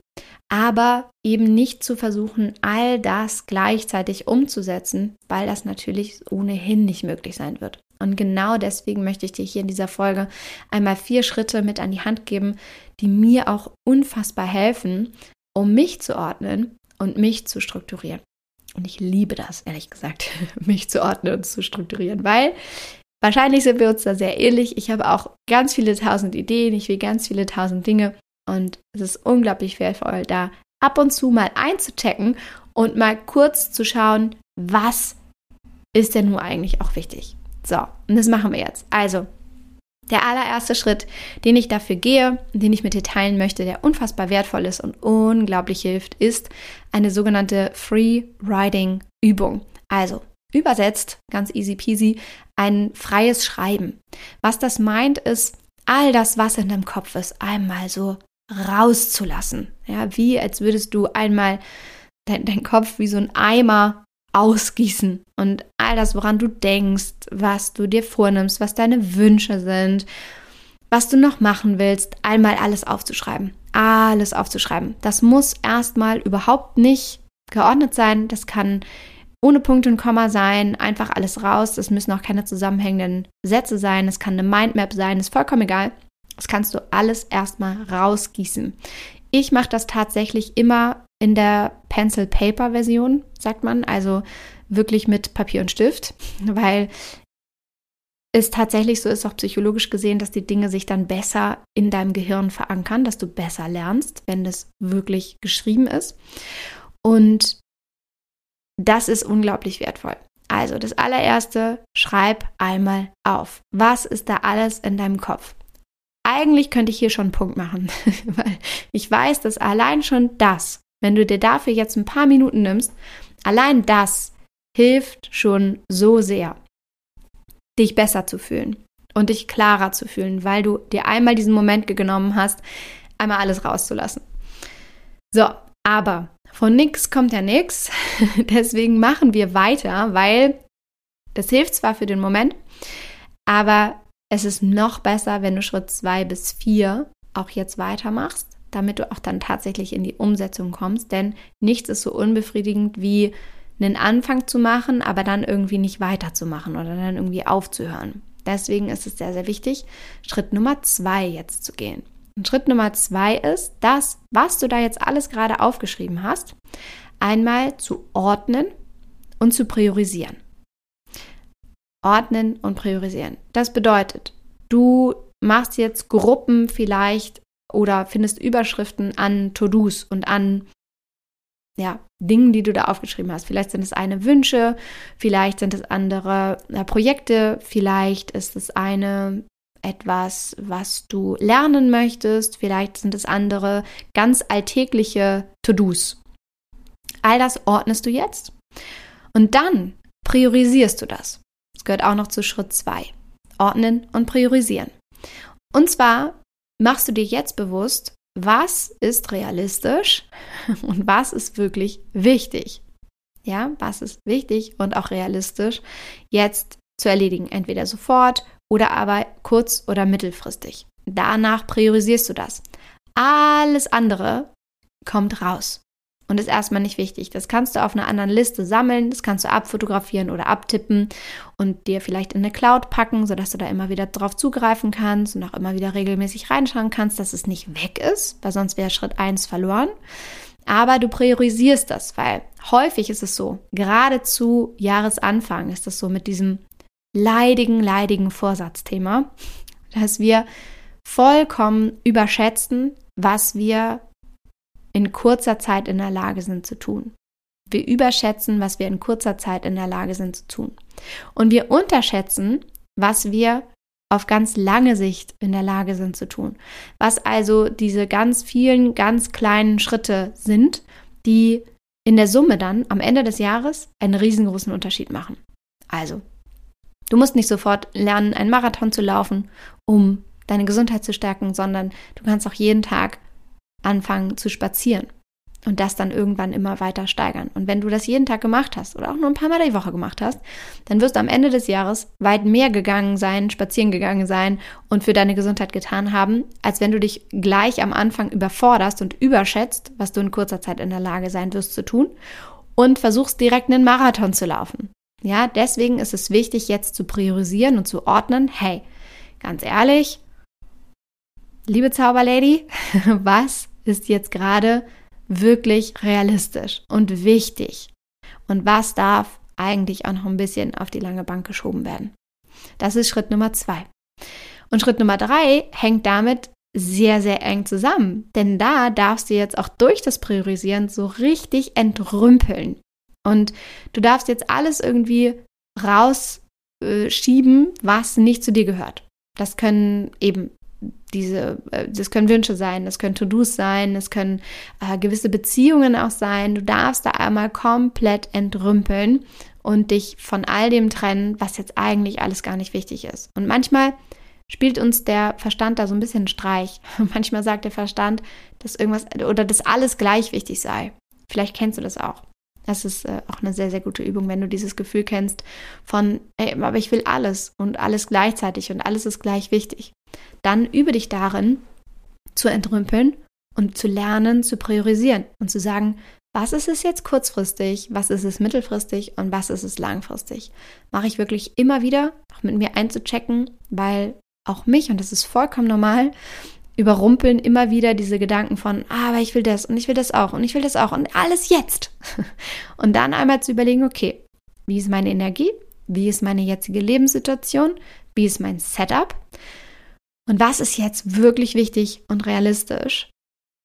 aber 0.49 1.09
eben 1.25 1.45
nicht 1.45 1.81
zu 1.81 1.95
versuchen, 1.95 2.53
all 2.61 2.99
das 2.99 3.45
gleichzeitig 3.45 4.27
umzusetzen, 4.27 5.15
weil 5.29 5.47
das 5.47 5.63
natürlich 5.63 6.19
ohnehin 6.29 6.83
nicht 6.83 7.03
möglich 7.03 7.35
sein 7.35 7.61
wird. 7.61 7.79
Und 7.99 8.17
genau 8.17 8.57
deswegen 8.57 9.05
möchte 9.05 9.25
ich 9.25 9.31
dir 9.31 9.45
hier 9.45 9.61
in 9.61 9.67
dieser 9.67 9.87
Folge 9.87 10.27
einmal 10.69 10.97
vier 10.97 11.23
Schritte 11.23 11.61
mit 11.61 11.79
an 11.79 11.91
die 11.91 12.01
Hand 12.01 12.25
geben, 12.25 12.57
die 12.99 13.07
mir 13.07 13.47
auch 13.47 13.71
unfassbar 13.87 14.45
helfen, 14.45 15.13
um 15.55 15.73
mich 15.73 16.01
zu 16.01 16.17
ordnen 16.17 16.77
und 16.99 17.17
mich 17.17 17.47
zu 17.47 17.59
strukturieren. 17.59 18.21
Und 18.75 18.87
ich 18.87 18.99
liebe 18.99 19.35
das, 19.35 19.61
ehrlich 19.61 19.89
gesagt, 19.89 20.29
mich 20.59 20.89
zu 20.89 21.01
ordnen 21.01 21.35
und 21.35 21.45
zu 21.45 21.61
strukturieren, 21.61 22.23
weil 22.23 22.53
wahrscheinlich 23.21 23.63
sind 23.63 23.79
wir 23.79 23.89
uns 23.89 24.03
da 24.03 24.15
sehr 24.15 24.39
ähnlich. 24.39 24.77
Ich 24.77 24.89
habe 24.89 25.09
auch 25.09 25.31
ganz 25.49 25.73
viele 25.73 25.95
tausend 25.95 26.35
Ideen, 26.35 26.73
ich 26.73 26.89
will 26.89 26.97
ganz 26.97 27.27
viele 27.27 27.45
tausend 27.45 27.85
Dinge 27.85 28.15
und 28.49 28.79
es 28.93 29.01
ist 29.01 29.17
unglaublich 29.17 29.79
wertvoll, 29.79 30.23
da 30.23 30.51
ab 30.83 30.97
und 30.97 31.11
zu 31.11 31.31
mal 31.31 31.51
einzuchecken 31.55 32.35
und 32.73 32.97
mal 32.97 33.15
kurz 33.15 33.71
zu 33.71 33.85
schauen, 33.85 34.35
was 34.59 35.15
ist 35.95 36.15
denn 36.15 36.29
nun 36.29 36.39
eigentlich 36.39 36.81
auch 36.81 36.95
wichtig. 36.95 37.37
So, 37.65 37.77
und 38.09 38.15
das 38.15 38.27
machen 38.27 38.51
wir 38.51 38.59
jetzt. 38.59 38.85
Also, 38.89 39.27
der 40.11 40.25
allererste 40.25 40.75
Schritt, 40.75 41.07
den 41.45 41.55
ich 41.55 41.67
dafür 41.67 41.95
gehe, 41.95 42.39
den 42.53 42.73
ich 42.73 42.83
mit 42.83 42.93
dir 42.93 43.03
teilen 43.03 43.37
möchte, 43.37 43.65
der 43.65 43.83
unfassbar 43.83 44.29
wertvoll 44.29 44.65
ist 44.65 44.81
und 44.81 45.01
unglaublich 45.01 45.81
hilft, 45.81 46.15
ist 46.15 46.49
eine 46.91 47.11
sogenannte 47.11 47.71
Free 47.73 48.23
Writing 48.39 49.03
Übung. 49.23 49.61
Also 49.87 50.21
übersetzt, 50.53 51.17
ganz 51.31 51.53
easy 51.53 51.75
peasy, 51.75 52.19
ein 52.55 52.91
freies 52.93 53.45
Schreiben. 53.45 53.99
Was 54.41 54.59
das 54.59 54.79
meint, 54.79 55.17
ist 55.17 55.57
all 55.85 56.11
das, 56.11 56.37
was 56.37 56.57
in 56.57 56.69
deinem 56.69 56.85
Kopf 56.85 57.15
ist, 57.15 57.41
einmal 57.41 57.89
so 57.89 58.17
rauszulassen. 58.67 59.69
Ja, 59.85 60.15
wie 60.15 60.39
als 60.39 60.61
würdest 60.61 60.93
du 60.93 61.07
einmal 61.07 61.59
dein, 62.25 62.45
dein 62.45 62.63
Kopf 62.63 62.99
wie 62.99 63.07
so 63.07 63.17
ein 63.17 63.35
Eimer 63.35 64.02
ausgießen 64.33 65.23
und 65.39 65.65
all 65.77 65.95
das, 65.95 66.15
woran 66.15 66.39
du 66.39 66.47
denkst, 66.47 67.13
was 67.31 67.73
du 67.73 67.87
dir 67.87 68.03
vornimmst, 68.03 68.59
was 68.59 68.73
deine 68.73 69.15
Wünsche 69.15 69.59
sind, 69.59 70.05
was 70.89 71.09
du 71.09 71.17
noch 71.17 71.39
machen 71.39 71.79
willst, 71.79 72.15
einmal 72.21 72.55
alles 72.55 72.83
aufzuschreiben. 72.83 73.53
Alles 73.71 74.33
aufzuschreiben. 74.33 74.95
Das 75.01 75.21
muss 75.21 75.53
erstmal 75.63 76.19
überhaupt 76.19 76.77
nicht 76.77 77.19
geordnet 77.51 77.93
sein. 77.95 78.27
Das 78.27 78.45
kann 78.45 78.81
ohne 79.41 79.59
Punkt 79.59 79.87
und 79.87 79.97
Komma 79.97 80.29
sein, 80.29 80.75
einfach 80.75 81.09
alles 81.09 81.43
raus. 81.43 81.73
Das 81.73 81.89
müssen 81.89 82.11
auch 82.11 82.21
keine 82.21 82.45
zusammenhängenden 82.45 83.27
Sätze 83.43 83.77
sein. 83.77 84.07
Es 84.07 84.19
kann 84.19 84.33
eine 84.33 84.43
Mindmap 84.43 84.93
sein, 84.93 85.19
ist 85.19 85.33
vollkommen 85.33 85.63
egal. 85.63 85.91
Das 86.35 86.47
kannst 86.47 86.73
du 86.73 86.81
alles 86.91 87.25
erstmal 87.25 87.83
rausgießen. 87.83 88.73
Ich 89.31 89.51
mache 89.51 89.69
das 89.69 89.87
tatsächlich 89.87 90.57
immer 90.57 91.02
in 91.23 91.35
der 91.35 91.81
Pencil-Paper-Version, 91.87 93.23
sagt 93.39 93.63
man, 93.63 93.85
also 93.85 94.23
wirklich 94.67 95.07
mit 95.07 95.33
Papier 95.33 95.61
und 95.61 95.71
Stift, 95.71 96.15
weil 96.43 96.89
es 98.35 98.49
tatsächlich 98.49 99.01
so 99.01 99.07
ist, 99.07 99.25
auch 99.25 99.37
psychologisch 99.37 99.89
gesehen, 99.89 100.19
dass 100.19 100.31
die 100.31 100.45
Dinge 100.45 100.67
sich 100.67 100.85
dann 100.85 101.07
besser 101.07 101.63
in 101.77 101.91
deinem 101.91 102.11
Gehirn 102.11 102.51
verankern, 102.51 103.05
dass 103.05 103.17
du 103.17 103.27
besser 103.27 103.69
lernst, 103.69 104.23
wenn 104.25 104.43
das 104.43 104.69
wirklich 104.81 105.37
geschrieben 105.39 105.87
ist. 105.87 106.17
Und 107.05 107.59
das 108.77 109.07
ist 109.07 109.23
unglaublich 109.23 109.79
wertvoll. 109.79 110.17
Also 110.49 110.77
das 110.77 110.91
allererste, 110.91 111.85
schreib 111.95 112.49
einmal 112.57 113.13
auf. 113.25 113.61
Was 113.71 114.03
ist 114.05 114.27
da 114.27 114.37
alles 114.37 114.79
in 114.79 114.97
deinem 114.97 115.21
Kopf? 115.21 115.55
Eigentlich 116.27 116.69
könnte 116.69 116.91
ich 116.91 116.99
hier 116.99 117.09
schon 117.09 117.27
einen 117.27 117.31
Punkt 117.31 117.55
machen, 117.55 117.89
weil 118.25 118.57
ich 118.91 119.09
weiß, 119.09 119.39
dass 119.39 119.57
allein 119.57 120.03
schon 120.03 120.37
das 120.37 120.82
wenn 121.03 121.15
du 121.15 121.25
dir 121.25 121.37
dafür 121.37 121.73
jetzt 121.73 121.97
ein 121.97 122.05
paar 122.05 122.25
Minuten 122.25 122.61
nimmst, 122.61 122.93
allein 123.43 123.85
das 123.85 124.33
hilft 124.75 125.29
schon 125.31 125.83
so 125.91 126.21
sehr, 126.21 126.55
dich 127.77 127.93
besser 127.93 128.25
zu 128.25 128.39
fühlen 128.39 128.77
und 129.13 129.29
dich 129.29 129.47
klarer 129.47 129.91
zu 129.91 130.07
fühlen, 130.07 130.43
weil 130.45 130.63
du 130.63 130.77
dir 130.77 131.05
einmal 131.05 131.35
diesen 131.35 131.53
Moment 131.53 131.85
genommen 131.85 132.35
hast, 132.35 132.61
einmal 133.17 133.39
alles 133.39 133.65
rauszulassen. 133.65 134.23
So, 135.35 135.49
aber 135.85 136.29
von 136.51 136.75
nichts 136.75 137.11
kommt 137.11 137.33
ja 137.33 137.41
nichts. 137.41 137.91
Deswegen 138.37 138.99
machen 138.99 139.33
wir 139.33 139.53
weiter, 139.53 140.13
weil 140.13 140.59
das 141.33 141.49
hilft 141.49 141.75
zwar 141.75 141.95
für 141.95 142.05
den 142.05 142.19
Moment, 142.19 142.55
aber 143.45 144.01
es 144.31 144.45
ist 144.45 144.63
noch 144.63 144.99
besser, 144.99 145.41
wenn 145.41 145.55
du 145.55 145.61
Schritt 145.61 145.91
zwei 145.91 146.23
bis 146.23 146.53
vier 146.53 147.11
auch 147.33 147.49
jetzt 147.49 147.77
weitermachst 147.77 148.52
damit 148.75 148.99
du 148.99 149.11
auch 149.11 149.19
dann 149.19 149.39
tatsächlich 149.39 149.93
in 149.93 150.03
die 150.03 150.15
Umsetzung 150.15 150.71
kommst. 150.71 151.11
Denn 151.11 151.35
nichts 151.59 151.89
ist 151.89 152.01
so 152.01 152.13
unbefriedigend 152.13 153.01
wie 153.01 153.33
einen 153.79 153.95
Anfang 153.95 154.47
zu 154.47 154.59
machen, 154.59 155.01
aber 155.01 155.23
dann 155.23 155.43
irgendwie 155.43 155.77
nicht 155.77 155.99
weiterzumachen 155.99 156.75
oder 156.75 156.95
dann 156.95 157.15
irgendwie 157.15 157.45
aufzuhören. 157.45 158.21
Deswegen 158.45 158.89
ist 158.89 159.07
es 159.07 159.17
sehr, 159.17 159.33
sehr 159.33 159.47
wichtig, 159.47 159.85
Schritt 160.21 160.53
Nummer 160.53 160.81
zwei 160.81 161.25
jetzt 161.25 161.63
zu 161.63 161.73
gehen. 161.73 162.03
Und 162.37 162.47
Schritt 162.47 162.67
Nummer 162.67 162.93
zwei 162.93 163.35
ist, 163.35 163.73
das, 163.79 164.19
was 164.31 164.57
du 164.57 164.67
da 164.67 164.79
jetzt 164.79 165.01
alles 165.01 165.29
gerade 165.29 165.59
aufgeschrieben 165.59 166.23
hast, 166.23 166.55
einmal 167.19 167.77
zu 167.77 168.09
ordnen 168.13 168.65
und 169.39 169.53
zu 169.53 169.65
priorisieren. 169.65 170.37
Ordnen 172.03 172.57
und 172.57 172.75
priorisieren. 172.75 173.37
Das 173.53 173.71
bedeutet, 173.71 174.33
du 174.69 175.13
machst 175.41 175.77
jetzt 175.77 176.09
Gruppen 176.09 176.67
vielleicht 176.67 177.42
oder 177.73 178.05
findest 178.05 178.41
Überschriften 178.41 179.17
an 179.17 179.53
To-Dos 179.53 180.03
und 180.03 180.27
an 180.27 180.67
ja, 181.77 181.99
Dingen, 182.19 182.53
die 182.53 182.63
du 182.63 182.71
da 182.71 182.85
aufgeschrieben 182.85 183.31
hast. 183.31 183.45
Vielleicht 183.45 183.71
sind 183.71 183.81
es 183.81 183.93
eine 183.93 184.23
Wünsche, 184.23 184.77
vielleicht 185.17 185.59
sind 185.59 185.73
es 185.73 185.83
andere 185.83 186.57
äh, 186.69 186.85
Projekte, 186.85 187.59
vielleicht 187.61 188.31
ist 188.31 188.55
es 188.55 188.69
eine 188.69 189.43
etwas, 189.81 190.55
was 190.59 191.07
du 191.07 191.35
lernen 191.39 191.89
möchtest, 191.89 192.57
vielleicht 192.57 192.97
sind 192.97 193.13
es 193.13 193.25
andere 193.25 193.83
ganz 194.13 194.43
alltägliche 194.47 195.45
To-Dos. 195.63 196.21
All 197.21 197.39
das 197.39 197.59
ordnest 197.65 198.05
du 198.05 198.09
jetzt 198.09 198.53
und 199.35 199.55
dann 199.55 199.93
priorisierst 200.25 201.01
du 201.01 201.05
das. 201.05 201.41
Das 201.75 201.83
gehört 201.83 202.03
auch 202.03 202.15
noch 202.15 202.27
zu 202.27 202.43
Schritt 202.43 202.71
2. 202.71 203.05
Ordnen 203.57 204.07
und 204.13 204.25
priorisieren. 204.25 204.91
Und 205.73 205.89
zwar 205.89 206.33
machst 206.81 207.07
du 207.07 207.11
dir 207.11 207.23
jetzt 207.23 207.55
bewusst, 207.55 208.15
was 208.39 208.95
ist 208.99 209.31
realistisch 209.31 210.27
und 210.81 211.07
was 211.07 211.33
ist 211.33 211.57
wirklich 211.57 212.01
wichtig. 212.13 212.81
Ja, 213.45 213.71
was 213.79 214.01
ist 214.01 214.19
wichtig 214.25 214.79
und 214.79 214.95
auch 214.95 215.11
realistisch 215.11 215.81
jetzt 216.29 216.77
zu 216.99 217.09
erledigen, 217.09 217.47
entweder 217.47 217.85
sofort 217.85 218.45
oder 218.71 218.91
aber 218.91 219.25
kurz- 219.43 219.83
oder 219.87 220.05
mittelfristig. 220.05 220.87
Danach 221.05 221.67
priorisierst 221.67 222.29
du 222.29 222.33
das. 222.33 222.63
Alles 223.15 223.91
andere 223.91 224.53
kommt 225.05 225.41
raus 225.41 225.83
und 226.33 226.39
ist 226.39 226.47
erstmal 226.47 226.81
nicht 226.81 226.97
wichtig. 226.97 227.29
Das 227.29 227.47
kannst 227.47 227.75
du 227.75 227.83
auf 227.85 227.95
einer 227.95 228.07
anderen 228.07 228.31
Liste 228.31 228.65
sammeln, 228.65 229.11
das 229.11 229.21
kannst 229.21 229.45
du 229.45 229.51
abfotografieren 229.51 230.31
oder 230.31 230.47
abtippen 230.47 231.09
und 231.57 231.85
dir 231.85 232.01
vielleicht 232.01 232.33
in 232.33 232.39
eine 232.39 232.49
Cloud 232.49 232.89
packen, 232.89 233.27
sodass 233.27 233.51
du 233.51 233.59
da 233.59 233.67
immer 233.67 233.89
wieder 233.89 234.07
drauf 234.07 234.35
zugreifen 234.35 234.89
kannst 234.89 235.35
und 235.35 235.43
auch 235.43 235.53
immer 235.53 235.75
wieder 235.75 235.93
regelmäßig 235.93 236.49
reinschauen 236.49 236.89
kannst, 236.89 237.19
dass 237.19 237.33
es 237.33 237.45
nicht 237.45 237.83
weg 237.83 237.99
ist, 237.99 238.39
weil 238.41 238.51
sonst 238.51 238.77
wäre 238.77 238.89
Schritt 238.89 239.19
1 239.19 239.45
verloren. 239.45 239.89
Aber 240.65 240.97
du 240.97 241.07
priorisierst 241.07 241.91
das, 241.91 242.17
weil 242.17 242.41
häufig 242.71 243.11
ist 243.11 243.21
es 243.21 243.35
so, 243.35 243.59
gerade 243.71 244.23
zu 244.23 244.73
Jahresanfang 244.79 245.69
ist 245.69 245.85
es 245.85 245.99
so 245.99 246.09
mit 246.09 246.25
diesem 246.25 246.57
leidigen, 247.15 247.79
leidigen 247.79 248.31
Vorsatzthema, 248.31 249.29
dass 249.93 250.17
wir 250.17 250.47
vollkommen 251.07 251.99
überschätzen, 252.03 252.95
was 253.15 253.53
wir 253.53 253.99
in 254.95 255.11
kurzer 255.11 255.59
Zeit 255.59 255.87
in 255.87 255.97
der 255.97 256.11
Lage 256.11 256.41
sind 256.41 256.65
zu 256.65 256.77
tun. 256.77 257.13
Wir 257.69 257.87
überschätzen, 257.87 258.59
was 258.59 258.79
wir 258.79 258.87
in 258.87 258.99
kurzer 258.99 259.37
Zeit 259.37 259.65
in 259.65 259.75
der 259.75 259.87
Lage 259.87 260.13
sind 260.13 260.35
zu 260.35 260.47
tun. 260.47 260.71
Und 261.33 261.51
wir 261.51 261.71
unterschätzen, 261.71 262.63
was 262.95 263.31
wir 263.31 263.63
auf 264.13 264.27
ganz 264.27 264.57
lange 264.57 264.95
Sicht 264.95 265.33
in 265.39 265.51
der 265.51 265.63
Lage 265.63 265.95
sind 265.95 266.15
zu 266.15 266.29
tun. 266.29 266.55
Was 266.99 267.17
also 267.25 267.67
diese 267.69 268.05
ganz 268.05 268.43
vielen, 268.43 268.93
ganz 268.93 269.31
kleinen 269.31 269.79
Schritte 269.79 270.31
sind, 270.35 270.83
die 271.25 271.63
in 272.05 272.15
der 272.15 272.27
Summe 272.27 272.59
dann 272.59 272.85
am 272.89 272.99
Ende 272.99 273.23
des 273.23 273.39
Jahres 273.39 273.89
einen 273.99 274.13
riesengroßen 274.13 274.71
Unterschied 274.71 275.11
machen. 275.11 275.37
Also, 275.87 276.21
du 277.09 277.17
musst 277.17 277.35
nicht 277.35 277.47
sofort 277.47 277.87
lernen, 277.93 278.33
einen 278.33 278.49
Marathon 278.49 278.91
zu 278.91 279.01
laufen, 279.01 279.49
um 279.87 280.23
deine 280.47 280.65
Gesundheit 280.65 281.03
zu 281.03 281.13
stärken, 281.13 281.53
sondern 281.53 281.91
du 282.15 282.23
kannst 282.23 282.45
auch 282.45 282.53
jeden 282.53 282.81
Tag 282.81 283.17
anfangen 283.83 284.37
zu 284.37 284.49
spazieren 284.49 285.07
und 285.65 285.79
das 285.79 285.95
dann 285.95 286.11
irgendwann 286.11 286.53
immer 286.53 286.79
weiter 286.79 287.07
steigern. 287.07 287.49
Und 287.53 287.67
wenn 287.67 287.81
du 287.81 287.89
das 287.89 288.07
jeden 288.07 288.25
Tag 288.25 288.41
gemacht 288.41 288.75
hast 288.75 288.95
oder 288.95 289.11
auch 289.11 289.15
nur 289.15 289.27
ein 289.27 289.33
paar 289.33 289.49
Mal 289.49 289.65
die 289.65 289.73
Woche 289.73 289.91
gemacht 289.91 290.21
hast, 290.21 290.39
dann 290.85 291.01
wirst 291.01 291.15
du 291.15 291.19
am 291.19 291.27
Ende 291.27 291.49
des 291.49 291.67
Jahres 291.67 292.07
weit 292.19 292.45
mehr 292.45 292.69
gegangen 292.69 293.17
sein, 293.17 293.49
spazieren 293.49 293.91
gegangen 293.91 294.27
sein 294.27 294.59
und 294.89 295.03
für 295.03 295.13
deine 295.13 295.35
Gesundheit 295.35 295.71
getan 295.71 296.11
haben, 296.11 296.43
als 296.61 296.81
wenn 296.81 296.91
du 296.91 296.99
dich 296.99 297.27
gleich 297.29 297.81
am 297.81 297.93
Anfang 297.93 298.29
überforderst 298.29 299.01
und 299.01 299.15
überschätzt, 299.21 299.91
was 299.97 300.11
du 300.11 300.21
in 300.21 300.31
kurzer 300.31 300.61
Zeit 300.61 300.79
in 300.79 300.89
der 300.89 300.99
Lage 300.99 301.29
sein 301.29 301.53
wirst 301.53 301.73
zu 301.73 301.85
tun 301.85 302.09
und 302.75 302.99
versuchst 302.99 303.39
direkt 303.39 303.71
einen 303.71 303.83
Marathon 303.83 304.33
zu 304.33 304.45
laufen. 304.45 304.89
Ja, 305.21 305.47
deswegen 305.47 305.99
ist 305.99 306.13
es 306.13 306.31
wichtig, 306.31 306.67
jetzt 306.67 306.95
zu 306.95 307.05
priorisieren 307.05 307.77
und 307.77 307.87
zu 307.87 308.07
ordnen. 308.07 308.49
Hey, 308.49 308.81
ganz 309.39 309.63
ehrlich, 309.63 310.19
liebe 311.65 311.91
Zauberlady, 311.91 312.67
was 313.05 313.69
ist 313.85 314.09
jetzt 314.09 314.31
gerade 314.31 314.83
wirklich 315.27 315.93
realistisch 316.03 316.81
und 316.89 317.23
wichtig? 317.23 317.89
Und 318.47 318.65
was 318.65 318.95
darf 318.95 319.39
eigentlich 319.55 320.05
auch 320.05 320.13
noch 320.13 320.25
ein 320.25 320.37
bisschen 320.37 320.75
auf 320.75 320.89
die 320.91 320.99
lange 320.99 321.23
Bank 321.23 321.45
geschoben 321.47 321.85
werden? 321.85 322.13
Das 322.77 322.95
ist 322.95 323.09
Schritt 323.09 323.31
Nummer 323.31 323.53
zwei. 323.53 323.85
Und 324.69 324.81
Schritt 324.81 324.99
Nummer 324.99 325.17
drei 325.17 325.65
hängt 325.71 326.05
damit 326.05 326.49
sehr, 326.75 327.21
sehr 327.21 327.43
eng 327.43 327.65
zusammen. 327.65 328.29
Denn 328.35 328.57
da 328.57 328.89
darfst 328.89 329.29
du 329.29 329.35
jetzt 329.35 329.57
auch 329.57 329.69
durch 329.69 330.01
das 330.01 330.19
Priorisieren 330.19 330.89
so 330.89 331.05
richtig 331.05 331.77
entrümpeln. 331.77 332.79
Und 333.25 333.53
du 333.93 334.01
darfst 334.01 334.27
jetzt 334.27 334.49
alles 334.49 334.79
irgendwie 334.79 335.39
rausschieben, 335.81 337.69
was 337.81 338.17
nicht 338.17 338.43
zu 338.43 338.51
dir 338.51 338.65
gehört. 338.65 339.07
Das 339.37 339.57
können 339.57 340.11
eben 340.19 340.51
diese, 341.13 341.57
äh, 341.71 341.87
das 341.89 342.11
können 342.11 342.29
Wünsche 342.29 342.55
sein, 342.55 342.85
das 342.85 342.99
können 342.99 343.15
To-Dos 343.15 343.55
sein, 343.55 343.93
das 343.93 344.09
können 344.09 344.41
äh, 344.79 344.97
gewisse 344.97 345.29
Beziehungen 345.29 345.95
auch 345.95 346.11
sein. 346.11 346.55
Du 346.55 346.63
darfst 346.63 347.05
da 347.05 347.11
einmal 347.11 347.49
komplett 347.49 348.29
entrümpeln 348.33 349.25
und 349.61 349.91
dich 349.91 350.17
von 350.19 350.45
all 350.45 350.69
dem 350.69 350.89
trennen, 350.89 351.39
was 351.39 351.57
jetzt 351.57 351.77
eigentlich 351.77 352.21
alles 352.21 352.43
gar 352.43 352.57
nicht 352.57 352.73
wichtig 352.73 353.05
ist. 353.05 353.29
Und 353.35 353.47
manchmal 353.47 353.93
spielt 354.51 354.77
uns 354.77 355.03
der 355.03 355.35
Verstand 355.37 355.79
da 355.79 355.87
so 355.87 355.95
ein 355.95 355.99
bisschen 355.99 356.27
Streich. 356.27 356.81
manchmal 357.13 357.43
sagt 357.43 357.65
der 357.65 357.71
Verstand, 357.71 358.21
dass 358.59 358.75
irgendwas 358.75 359.05
oder 359.25 359.45
dass 359.45 359.61
alles 359.61 359.97
gleich 359.97 360.31
wichtig 360.31 360.61
sei. 360.61 360.91
Vielleicht 361.29 361.55
kennst 361.55 361.77
du 361.77 361.81
das 361.81 361.97
auch. 361.97 362.23
Das 362.65 362.85
ist 362.85 363.05
äh, 363.05 363.21
auch 363.27 363.41
eine 363.41 363.53
sehr, 363.53 363.69
sehr 363.69 363.81
gute 363.81 364.03
Übung, 364.03 364.27
wenn 364.29 364.39
du 364.39 364.47
dieses 364.47 364.75
Gefühl 364.75 365.03
kennst 365.03 365.43
von, 365.83 366.21
ey, 366.37 366.53
aber 366.53 366.77
ich 366.77 366.91
will 366.91 367.01
alles 367.05 367.53
und 367.57 367.77
alles 367.77 368.07
gleichzeitig 368.07 368.71
und 368.71 368.81
alles 368.81 369.05
ist 369.05 369.19
gleich 369.19 369.51
wichtig. 369.51 369.91
Dann 370.41 370.65
übe 370.65 370.91
dich 370.91 371.09
darin, 371.09 371.57
zu 372.35 372.47
entrümpeln 372.49 373.15
und 373.55 373.77
zu 373.77 373.87
lernen, 373.87 374.43
zu 374.43 374.57
priorisieren 374.57 375.25
und 375.39 375.49
zu 375.49 375.59
sagen, 375.59 375.97
was 376.35 376.51
ist 376.51 376.67
es 376.67 376.81
jetzt 376.81 377.03
kurzfristig, 377.03 377.89
was 377.91 378.09
ist 378.09 378.23
es 378.23 378.39
mittelfristig 378.39 379.17
und 379.17 379.31
was 379.31 379.51
ist 379.51 379.63
es 379.63 379.77
langfristig. 379.77 380.51
Mache 380.91 381.05
ich 381.05 381.19
wirklich 381.19 381.57
immer 381.57 381.83
wieder, 381.83 382.13
auch 382.35 382.41
mit 382.41 382.57
mir 382.57 382.75
einzuchecken, 382.75 383.51
weil 383.69 384.15
auch 384.45 384.65
mich, 384.65 384.89
und 384.89 384.99
das 384.99 385.11
ist 385.11 385.25
vollkommen 385.25 385.67
normal, 385.67 386.11
überrumpeln 386.75 387.37
immer 387.37 387.69
wieder 387.69 387.93
diese 387.93 388.17
Gedanken 388.17 388.57
von, 388.57 388.83
ah, 388.89 389.09
aber 389.09 389.19
ich 389.19 389.35
will 389.35 389.43
das 389.43 389.65
und 389.65 389.77
ich 389.77 389.87
will 389.87 389.93
das 389.93 390.11
auch 390.11 390.33
und 390.33 390.43
ich 390.43 390.55
will 390.55 390.63
das 390.63 390.75
auch 390.75 390.91
und 390.91 391.15
alles 391.15 391.49
jetzt. 391.49 391.91
Und 392.77 392.93
dann 392.93 393.13
einmal 393.13 393.41
zu 393.41 393.51
überlegen, 393.51 393.83
okay, 393.83 394.25
wie 394.65 394.77
ist 394.77 394.89
meine 394.89 395.11
Energie? 395.11 395.51
Wie 395.87 396.09
ist 396.09 396.21
meine 396.21 396.41
jetzige 396.41 396.79
Lebenssituation? 396.79 397.75
Wie 398.15 398.25
ist 398.25 398.39
mein 398.39 398.59
Setup? 398.59 399.15
Und 400.29 400.39
was 400.39 400.59
ist 400.59 400.77
jetzt 400.77 401.17
wirklich 401.17 401.55
wichtig 401.55 402.03
und 402.07 402.25
realistisch? 402.25 403.09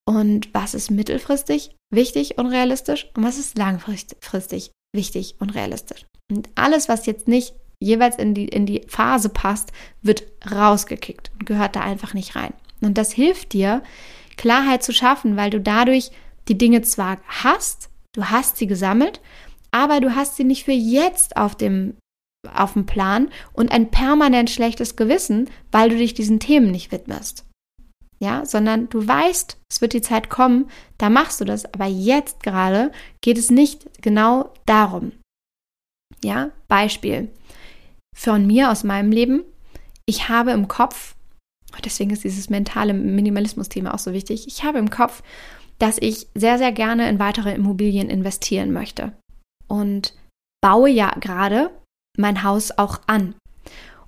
Und 0.07 0.53
was 0.55 0.75
ist 0.75 0.91
mittelfristig 0.91 1.77
wichtig 1.93 2.38
und 2.38 2.47
realistisch? 2.47 3.07
Und 3.15 3.25
was 3.25 3.38
ist 3.38 3.59
langfristig 3.59 4.73
wichtig 4.95 5.37
und 5.38 5.50
realistisch? 5.50 6.07
Und 6.31 6.49
alles, 6.55 6.88
was 6.88 7.07
jetzt 7.07 7.29
nicht 7.29 7.55
jeweils 7.81 8.17
in 8.17 8.35
die, 8.35 8.49
in 8.49 8.67
die 8.67 8.83
Phase 8.88 9.29
passt, 9.29 9.71
wird 10.03 10.25
rausgekickt 10.50 11.31
und 11.35 11.47
gehört 11.47 11.77
da 11.77 11.81
einfach 11.81 12.15
nicht 12.15 12.37
rein. 12.37 12.55
Und 12.81 12.99
das 12.99 13.12
hilft 13.12 13.53
dir, 13.53 13.83
Klarheit 14.37 14.83
zu 14.83 14.93
schaffen, 14.93 15.37
weil 15.37 15.50
du 15.50 15.61
dadurch 15.61 16.11
die 16.49 16.59
Dinge 16.59 16.83
zwar 16.83 17.19
hast, 17.27 17.91
du 18.15 18.25
hast 18.25 18.57
sie 18.57 18.67
gesammelt, 18.67 19.21
aber 19.71 20.00
du 20.00 20.15
hast 20.15 20.37
sie 20.37 20.45
nicht 20.45 20.65
für 20.65 20.73
jetzt 20.73 21.37
auf 21.37 21.55
dem, 21.55 21.97
auf 22.47 22.75
dem 22.75 22.87
Plan 22.87 23.30
und 23.52 23.73
ein 23.73 23.90
permanent 23.90 24.50
schlechtes 24.50 24.97
Gewissen, 24.97 25.50
weil 25.73 25.90
du 25.90 25.97
dich 25.97 26.14
diesen 26.14 26.40
Themen 26.40 26.71
nicht 26.71 26.92
widmest. 26.92 27.45
Ja, 28.21 28.45
sondern 28.45 28.88
du 28.88 29.07
weißt, 29.07 29.59
es 29.71 29.80
wird 29.80 29.92
die 29.92 30.02
Zeit 30.02 30.28
kommen, 30.28 30.68
da 30.99 31.09
machst 31.09 31.40
du 31.40 31.45
das, 31.45 31.73
aber 31.73 31.87
jetzt 31.87 32.42
gerade 32.42 32.90
geht 33.21 33.38
es 33.38 33.50
nicht 33.50 34.02
genau 34.02 34.52
darum. 34.66 35.12
Ja, 36.25 36.50
Beispiel 36.66 37.28
von 38.16 38.47
mir 38.47 38.71
aus 38.73 38.83
meinem 38.83 39.12
Leben. 39.12 39.45
Ich 40.04 40.28
habe 40.28 40.50
im 40.50 40.66
Kopf, 40.66 41.14
deswegen 41.85 42.11
ist 42.11 42.25
dieses 42.25 42.50
mentale 42.50 42.92
Minimalismus-Thema 42.92 43.95
auch 43.95 44.00
so 44.00 44.12
wichtig. 44.12 44.49
Ich 44.49 44.64
habe 44.64 44.78
im 44.78 44.90
Kopf, 44.90 45.23
dass 45.78 45.99
ich 46.00 46.26
sehr, 46.35 46.59
sehr 46.59 46.73
gerne 46.73 47.09
in 47.09 47.21
weitere 47.21 47.54
Immobilien 47.54 48.11
investieren 48.11 48.73
möchte. 48.73 49.12
Und 49.68 50.14
baue 50.61 50.90
ja 50.90 51.11
gerade 51.21 51.71
mein 52.19 52.43
Haus 52.43 52.77
auch 52.77 53.01
an. 53.07 53.35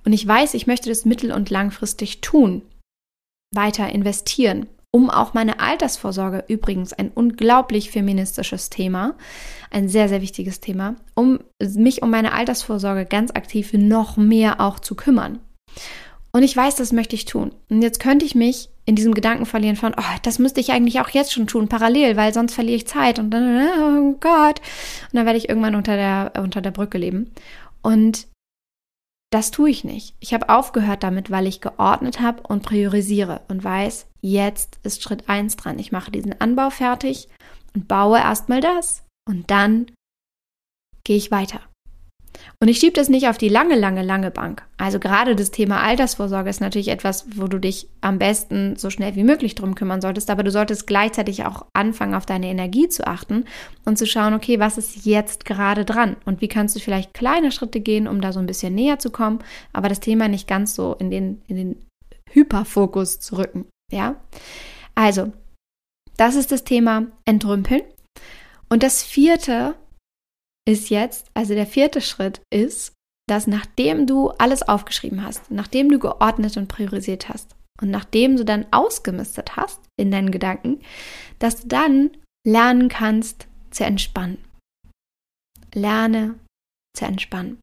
Und 0.05 0.13
ich 0.13 0.27
weiß, 0.27 0.53
ich 0.53 0.67
möchte 0.67 0.89
das 0.89 1.05
mittel- 1.05 1.31
und 1.31 1.49
langfristig 1.49 2.21
tun, 2.21 2.63
weiter 3.53 3.89
investieren. 3.89 4.67
um 4.93 5.09
auch 5.09 5.33
meine 5.33 5.61
Altersvorsorge, 5.61 6.43
übrigens 6.49 6.91
ein 6.91 7.11
unglaublich 7.15 7.91
feministisches 7.91 8.69
Thema, 8.69 9.15
ein 9.71 9.87
sehr, 9.87 10.09
sehr 10.09 10.21
wichtiges 10.21 10.59
Thema, 10.59 10.95
um 11.15 11.39
mich 11.61 12.03
um 12.03 12.09
meine 12.09 12.33
Altersvorsorge 12.33 13.05
ganz 13.05 13.31
aktiv 13.31 13.71
noch 13.71 14.17
mehr 14.17 14.59
auch 14.59 14.79
zu 14.79 14.95
kümmern. 14.95 15.39
Und 16.33 16.43
ich 16.43 16.55
weiß, 16.55 16.75
das 16.75 16.91
möchte 16.91 17.15
ich 17.15 17.25
tun. 17.25 17.53
Und 17.69 17.81
jetzt 17.81 17.99
könnte 17.99 18.25
ich 18.25 18.35
mich 18.35 18.69
in 18.85 18.95
diesem 18.95 19.13
Gedanken 19.13 19.45
verlieren 19.45 19.75
von, 19.75 19.93
oh, 19.97 20.15
das 20.23 20.39
müsste 20.39 20.59
ich 20.59 20.71
eigentlich 20.71 20.99
auch 20.99 21.09
jetzt 21.09 21.31
schon 21.33 21.47
tun, 21.47 21.69
parallel, 21.69 22.17
weil 22.17 22.33
sonst 22.33 22.53
verliere 22.53 22.77
ich 22.77 22.87
Zeit 22.87 23.19
und 23.19 23.31
dann, 23.31 23.67
oh 23.79 24.17
Gott. 24.19 24.59
Und 24.59 25.13
dann 25.13 25.25
werde 25.25 25.37
ich 25.37 25.47
irgendwann 25.49 25.75
unter 25.75 25.95
der, 25.95 26.33
unter 26.41 26.61
der 26.61 26.71
Brücke 26.71 26.97
leben. 26.97 27.31
Und 27.81 28.27
das 29.31 29.51
tue 29.51 29.69
ich 29.69 29.83
nicht. 29.83 30.15
Ich 30.19 30.33
habe 30.33 30.49
aufgehört 30.49 31.03
damit, 31.03 31.31
weil 31.31 31.47
ich 31.47 31.61
geordnet 31.61 32.19
habe 32.19 32.43
und 32.43 32.63
priorisiere 32.63 33.41
und 33.47 33.63
weiß, 33.63 34.07
jetzt 34.21 34.79
ist 34.83 35.01
Schritt 35.01 35.29
1 35.29 35.55
dran. 35.55 35.79
Ich 35.79 35.91
mache 35.91 36.11
diesen 36.11 36.39
Anbau 36.41 36.69
fertig 36.69 37.29
und 37.73 37.87
baue 37.87 38.19
erstmal 38.19 38.59
das 38.59 39.05
und 39.27 39.49
dann 39.49 39.89
gehe 41.05 41.17
ich 41.17 41.31
weiter. 41.31 41.61
Und 42.59 42.67
ich 42.67 42.77
schiebe 42.77 42.93
das 42.93 43.09
nicht 43.09 43.27
auf 43.27 43.37
die 43.37 43.49
lange, 43.49 43.75
lange, 43.75 44.03
lange 44.03 44.31
Bank. 44.31 44.63
Also 44.77 44.99
gerade 44.99 45.35
das 45.35 45.51
Thema 45.51 45.81
Altersvorsorge 45.81 46.49
ist 46.49 46.61
natürlich 46.61 46.89
etwas, 46.89 47.25
wo 47.35 47.47
du 47.47 47.59
dich 47.59 47.87
am 48.01 48.19
besten 48.19 48.75
so 48.75 48.89
schnell 48.89 49.15
wie 49.15 49.23
möglich 49.23 49.55
drum 49.55 49.75
kümmern 49.75 50.01
solltest. 50.01 50.29
Aber 50.29 50.43
du 50.43 50.51
solltest 50.51 50.87
gleichzeitig 50.87 51.45
auch 51.45 51.65
anfangen, 51.73 52.13
auf 52.13 52.25
deine 52.25 52.47
Energie 52.47 52.87
zu 52.87 53.07
achten 53.07 53.45
und 53.85 53.97
zu 53.97 54.05
schauen, 54.05 54.33
okay, 54.33 54.59
was 54.59 54.77
ist 54.77 55.05
jetzt 55.05 55.45
gerade 55.45 55.85
dran? 55.85 56.17
Und 56.25 56.41
wie 56.41 56.47
kannst 56.47 56.75
du 56.75 56.79
vielleicht 56.79 57.13
kleine 57.13 57.51
Schritte 57.51 57.79
gehen, 57.79 58.07
um 58.07 58.21
da 58.21 58.31
so 58.31 58.39
ein 58.39 58.47
bisschen 58.47 58.75
näher 58.75 58.99
zu 58.99 59.09
kommen, 59.09 59.39
aber 59.73 59.89
das 59.89 59.99
Thema 59.99 60.27
nicht 60.27 60.47
ganz 60.47 60.75
so 60.75 60.95
in 60.99 61.09
den, 61.09 61.41
in 61.47 61.57
den 61.57 61.75
Hyperfokus 62.29 63.19
zu 63.19 63.37
rücken. 63.37 63.65
Ja? 63.91 64.15
Also, 64.95 65.31
das 66.17 66.35
ist 66.35 66.51
das 66.51 66.63
Thema 66.63 67.07
Entrümpeln. 67.25 67.81
Und 68.69 68.83
das 68.83 69.03
vierte 69.03 69.75
ist 70.67 70.89
jetzt, 70.89 71.27
also 71.33 71.53
der 71.53 71.65
vierte 71.65 72.01
Schritt 72.01 72.41
ist, 72.53 72.93
dass 73.27 73.47
nachdem 73.47 74.07
du 74.07 74.29
alles 74.31 74.63
aufgeschrieben 74.63 75.23
hast, 75.23 75.51
nachdem 75.51 75.89
du 75.89 75.99
geordnet 75.99 76.57
und 76.57 76.67
priorisiert 76.67 77.29
hast 77.29 77.55
und 77.81 77.89
nachdem 77.89 78.35
du 78.35 78.45
dann 78.45 78.65
ausgemistet 78.71 79.55
hast 79.55 79.79
in 79.97 80.11
deinen 80.11 80.31
Gedanken, 80.31 80.81
dass 81.39 81.61
du 81.61 81.67
dann 81.67 82.11
lernen 82.45 82.89
kannst 82.89 83.47
zu 83.71 83.85
entspannen. 83.85 84.37
Lerne 85.73 86.37
zu 86.95 87.05
entspannen. 87.05 87.59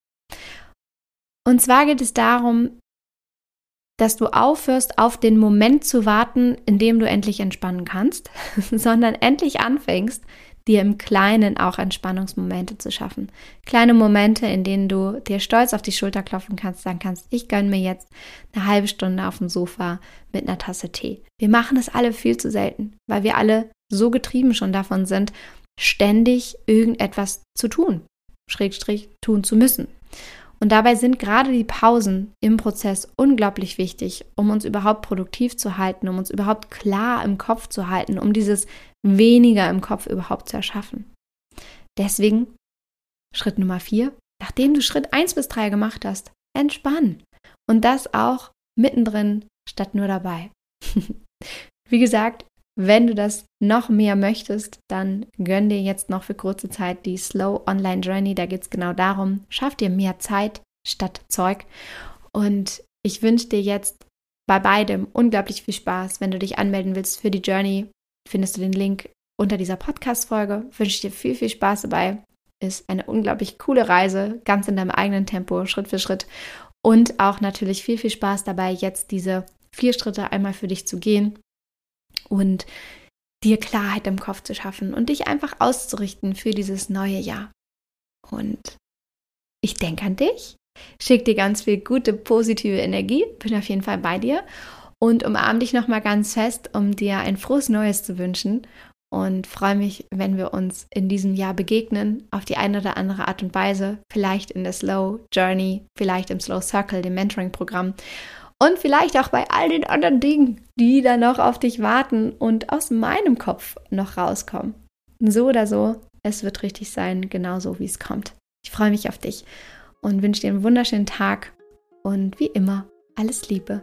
Und 1.47 1.61
zwar 1.61 1.87
geht 1.87 2.01
es 2.01 2.15
darum, 2.15 2.79
dass 3.99 4.17
du 4.17 4.27
aufhörst, 4.27 4.99
auf 4.99 5.19
den 5.19 5.39
Moment 5.39 5.85
zu 5.85 6.07
warten, 6.07 6.57
in 6.67 6.79
dem 6.79 7.01
du 7.01 7.09
endlich 7.09 7.41
entspannen 7.41 7.85
kannst, 7.85 8.31
sondern 8.71 9.15
endlich 9.15 9.61
anfängst, 9.61 10.25
dir 10.69 10.81
im 10.83 10.99
Kleinen 10.99 11.57
auch 11.57 11.79
Entspannungsmomente 11.79 12.79
zu 12.79 12.93
schaffen. 12.93 13.31
Kleine 13.67 13.95
Momente, 13.95 14.47
in 14.47 14.63
denen 14.63 14.89
du 14.89 15.21
dir 15.21 15.41
stolz 15.41 15.73
auf 15.75 15.83
die 15.83 15.93
Schulter 15.93 16.23
klopfen 16.23 16.57
kannst, 16.57 16.83
sagen 16.83 16.99
kannst, 16.99 17.27
ich 17.31 17.49
gönne 17.49 17.71
mir 17.71 17.81
jetzt 17.81 18.09
eine 18.53 18.67
halbe 18.67 18.87
Stunde 18.87 19.27
auf 19.27 19.39
dem 19.39 19.49
Sofa 19.49 20.01
mit 20.33 20.47
einer 20.47 20.59
Tasse 20.59 20.93
Tee. 20.93 21.23
Wir 21.41 21.49
machen 21.49 21.77
das 21.77 21.89
alle 21.89 22.13
viel 22.13 22.37
zu 22.37 22.51
selten, 22.51 22.97
weil 23.09 23.23
wir 23.23 23.37
alle 23.37 23.71
so 23.91 24.11
getrieben 24.11 24.55
schon 24.55 24.73
davon 24.73 25.07
sind, 25.07 25.33
ständig 25.81 26.57
irgendetwas 26.67 27.43
zu 27.57 27.69
tun, 27.69 28.03
Schrägstrich 28.51 29.09
tun 29.25 29.43
zu 29.45 29.57
müssen. 29.57 29.89
Und 30.61 30.73
dabei 30.73 30.97
sind 30.97 31.19
gerade 31.19 31.53
die 31.53 31.65
Pausen 31.65 32.33
im 32.41 32.57
Prozess 32.57 33.09
unglaublich 33.17 33.79
wichtig, 33.79 34.25
um 34.35 34.51
uns 34.51 34.65
überhaupt 34.65 35.03
produktiv 35.03 35.57
zu 35.57 35.79
halten, 35.79 36.09
um 36.09 36.19
uns 36.19 36.31
überhaupt 36.31 36.71
klar 36.71 37.25
im 37.25 37.39
Kopf 37.39 37.69
zu 37.69 37.89
halten, 37.89 38.19
um 38.19 38.33
dieses 38.33 38.67
weniger 39.07 39.69
im 39.71 39.81
Kopf 39.81 40.07
überhaupt 40.07 40.49
zu 40.49 40.57
erschaffen. 40.57 41.13
Deswegen 41.99 42.55
Schritt 43.35 43.59
Nummer 43.59 43.81
vier, 43.81 44.17
nachdem 44.41 44.75
du 44.75 44.83
Schritt 44.83 45.13
eins 45.13 45.35
bis 45.35 45.49
drei 45.49 45.71
gemacht 45.71 46.05
hast, 46.05 46.33
entspann. 46.57 47.23
Und 47.69 47.85
das 47.85 48.13
auch 48.15 48.53
mittendrin 48.79 49.45
statt 49.69 49.95
nur 49.95 50.09
dabei. 50.09 50.51
Wie 51.89 51.99
gesagt, 51.99 52.45
wenn 52.81 53.09
du 53.09 53.15
das 53.15 53.45
noch 53.61 53.89
mehr 53.89 54.15
möchtest, 54.15 54.79
dann 54.89 55.27
gönn 55.37 55.69
dir 55.69 55.83
jetzt 55.83 56.11
noch 56.11 56.23
für 56.23 56.35
kurze 56.35 56.69
Zeit 56.69 57.07
die 57.07 57.17
Slow 57.17 57.63
Online 57.67 58.01
Journey. 58.01 58.35
Da 58.37 58.47
geht 58.47 58.63
es 58.63 58.71
genau 58.71 58.93
darum, 58.93 59.45
schaff 59.49 59.75
dir 59.75 59.91
mehr 59.91 60.21
Zeit 60.21 60.63
statt 60.87 61.23
Zeug. 61.29 61.67
Und 62.33 62.85
ich 63.05 63.23
wünsche 63.23 63.49
dir 63.49 63.61
jetzt 63.61 64.07
bei 64.49 64.61
beidem 64.61 65.09
unglaublich 65.13 65.63
viel 65.63 65.75
Spaß. 65.75 66.21
Wenn 66.21 66.31
du 66.31 66.39
dich 66.39 66.59
anmelden 66.59 66.95
willst 66.95 67.21
für 67.21 67.33
die 67.33 67.41
Journey, 67.41 67.89
findest 68.29 68.57
du 68.57 68.61
den 68.61 68.73
Link 68.73 69.11
unter 69.41 69.57
dieser 69.57 69.77
Podcast-Folge. 69.77 70.67
Wünsche 70.77 71.01
dir 71.01 71.11
viel, 71.11 71.35
viel 71.35 71.49
Spaß 71.49 71.83
dabei. 71.83 72.23
Ist 72.63 72.89
eine 72.89 73.05
unglaublich 73.05 73.59
coole 73.59 73.89
Reise, 73.89 74.41
ganz 74.45 74.69
in 74.69 74.77
deinem 74.77 74.91
eigenen 74.91 75.27
Tempo, 75.27 75.65
Schritt 75.67 75.89
für 75.89 75.99
Schritt. 75.99 76.27
Und 76.85 77.19
auch 77.21 77.41
natürlich 77.41 77.83
viel, 77.83 77.99
viel 77.99 78.11
Spaß 78.11 78.45
dabei, 78.45 78.73
jetzt 78.73 79.11
diese 79.11 79.47
vier 79.75 79.93
Schritte 79.93 80.33
einmal 80.33 80.53
für 80.53 80.69
dich 80.69 80.87
zu 80.87 80.99
gehen 80.99 81.39
und 82.29 82.67
dir 83.45 83.59
Klarheit 83.59 84.07
im 84.07 84.19
Kopf 84.19 84.43
zu 84.43 84.55
schaffen 84.55 84.95
und 84.95 85.09
dich 85.09 85.29
einfach 85.29 85.57
auszurichten 85.61 86.35
für 86.35 86.51
dieses 86.51 86.89
neue 86.89 87.19
Jahr. 87.19 87.53
Und 88.31 88.77
ich 89.63 89.75
denke 89.75 90.05
an 90.05 90.17
dich, 90.17 90.57
schicke 91.01 91.25
dir 91.25 91.35
ganz 91.35 91.63
viel 91.63 91.79
gute, 91.79 92.13
positive 92.13 92.79
Energie, 92.79 93.25
bin 93.39 93.55
auf 93.55 93.69
jeden 93.69 93.83
Fall 93.83 93.99
bei 93.99 94.19
dir 94.19 94.45
und 95.01 95.25
umarme 95.25 95.61
dich 95.61 95.73
nochmal 95.73 96.01
ganz 96.01 96.35
fest, 96.35 96.71
um 96.75 96.97
dir 96.97 97.19
ein 97.19 97.37
frohes 97.37 97.69
Neues 97.69 98.03
zu 98.03 98.19
wünschen 98.19 98.67
und 99.11 99.47
freue 99.47 99.75
mich, 99.75 100.07
wenn 100.11 100.37
wir 100.37 100.53
uns 100.53 100.87
in 100.91 101.09
diesem 101.09 101.35
Jahr 101.35 101.55
begegnen, 101.55 102.27
auf 102.31 102.45
die 102.45 102.57
eine 102.57 102.81
oder 102.81 102.97
andere 102.97 103.27
Art 103.27 103.43
und 103.43 103.55
Weise, 103.55 103.99
vielleicht 104.13 104.51
in 104.51 104.65
der 104.65 104.73
Slow 104.73 105.21
Journey, 105.33 105.85
vielleicht 105.97 106.31
im 106.31 106.41
Slow 106.41 106.61
Circle, 106.61 107.03
dem 107.03 107.15
Mentoring-Programm 107.15 107.95
und 108.61 108.79
vielleicht 108.79 109.17
auch 109.17 109.29
bei 109.29 109.45
all 109.51 109.69
den 109.69 109.85
anderen 109.85 110.21
Dingen, 110.21 110.61
die 110.79 111.01
da 111.01 111.17
noch 111.17 111.39
auf 111.39 111.59
dich 111.59 111.81
warten 111.81 112.33
und 112.33 112.73
aus 112.73 112.91
meinem 112.91 113.39
Kopf 113.39 113.77
noch 113.91 114.17
rauskommen. 114.17 114.75
So 115.21 115.49
oder 115.49 115.67
so, 115.67 115.97
es 116.23 116.43
wird 116.43 116.63
richtig 116.63 116.91
sein, 116.91 117.31
genauso 117.31 117.79
wie 117.79 117.87
es 117.87 117.99
kommt. 117.99 118.35
Ich 118.65 118.71
freue 118.71 118.91
mich 118.91 119.09
auf 119.09 119.19
dich 119.19 119.45
und 120.03 120.23
wünsche 120.23 120.43
dir 120.43 120.51
einen 120.51 120.65
wunderschönen 120.65 121.07
Tag 121.07 121.53
und 122.03 122.39
wie 122.39 122.47
immer 122.47 122.87
alles 123.17 123.49
Liebe. 123.49 123.83